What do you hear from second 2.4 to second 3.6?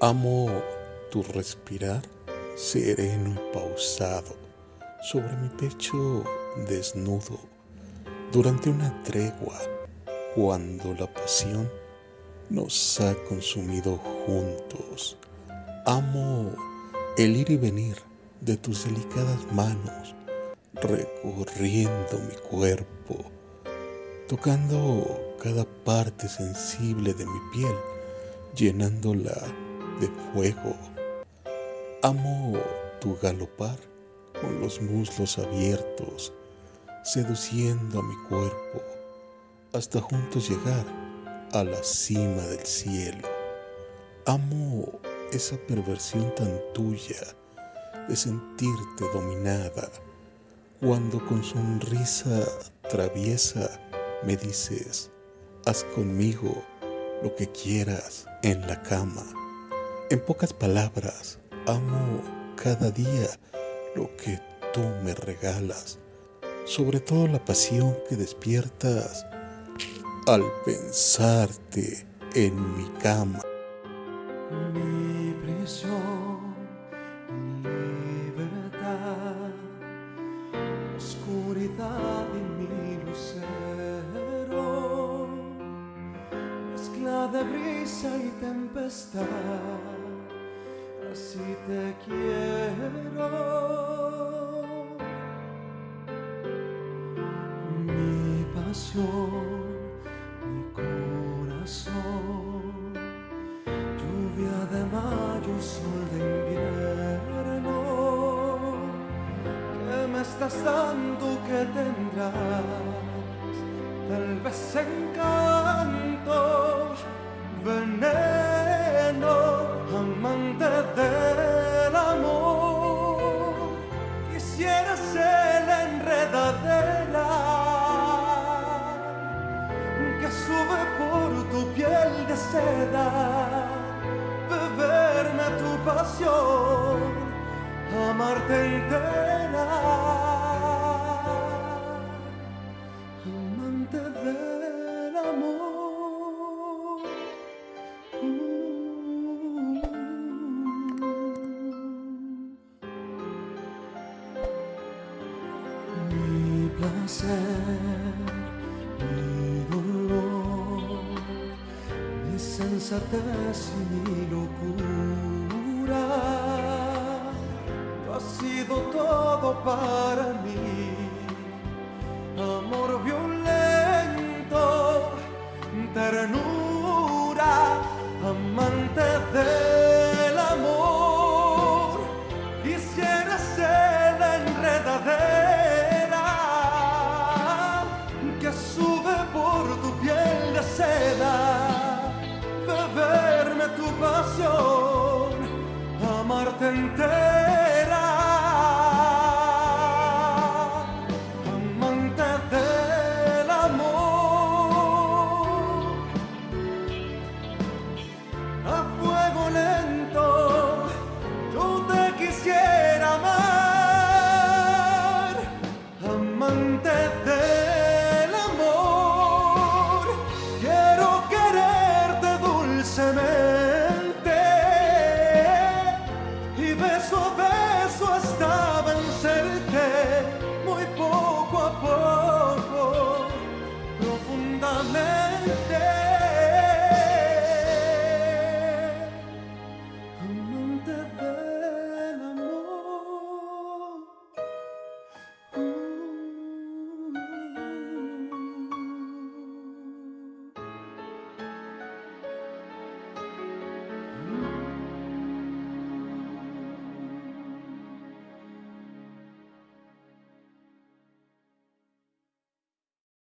sereno y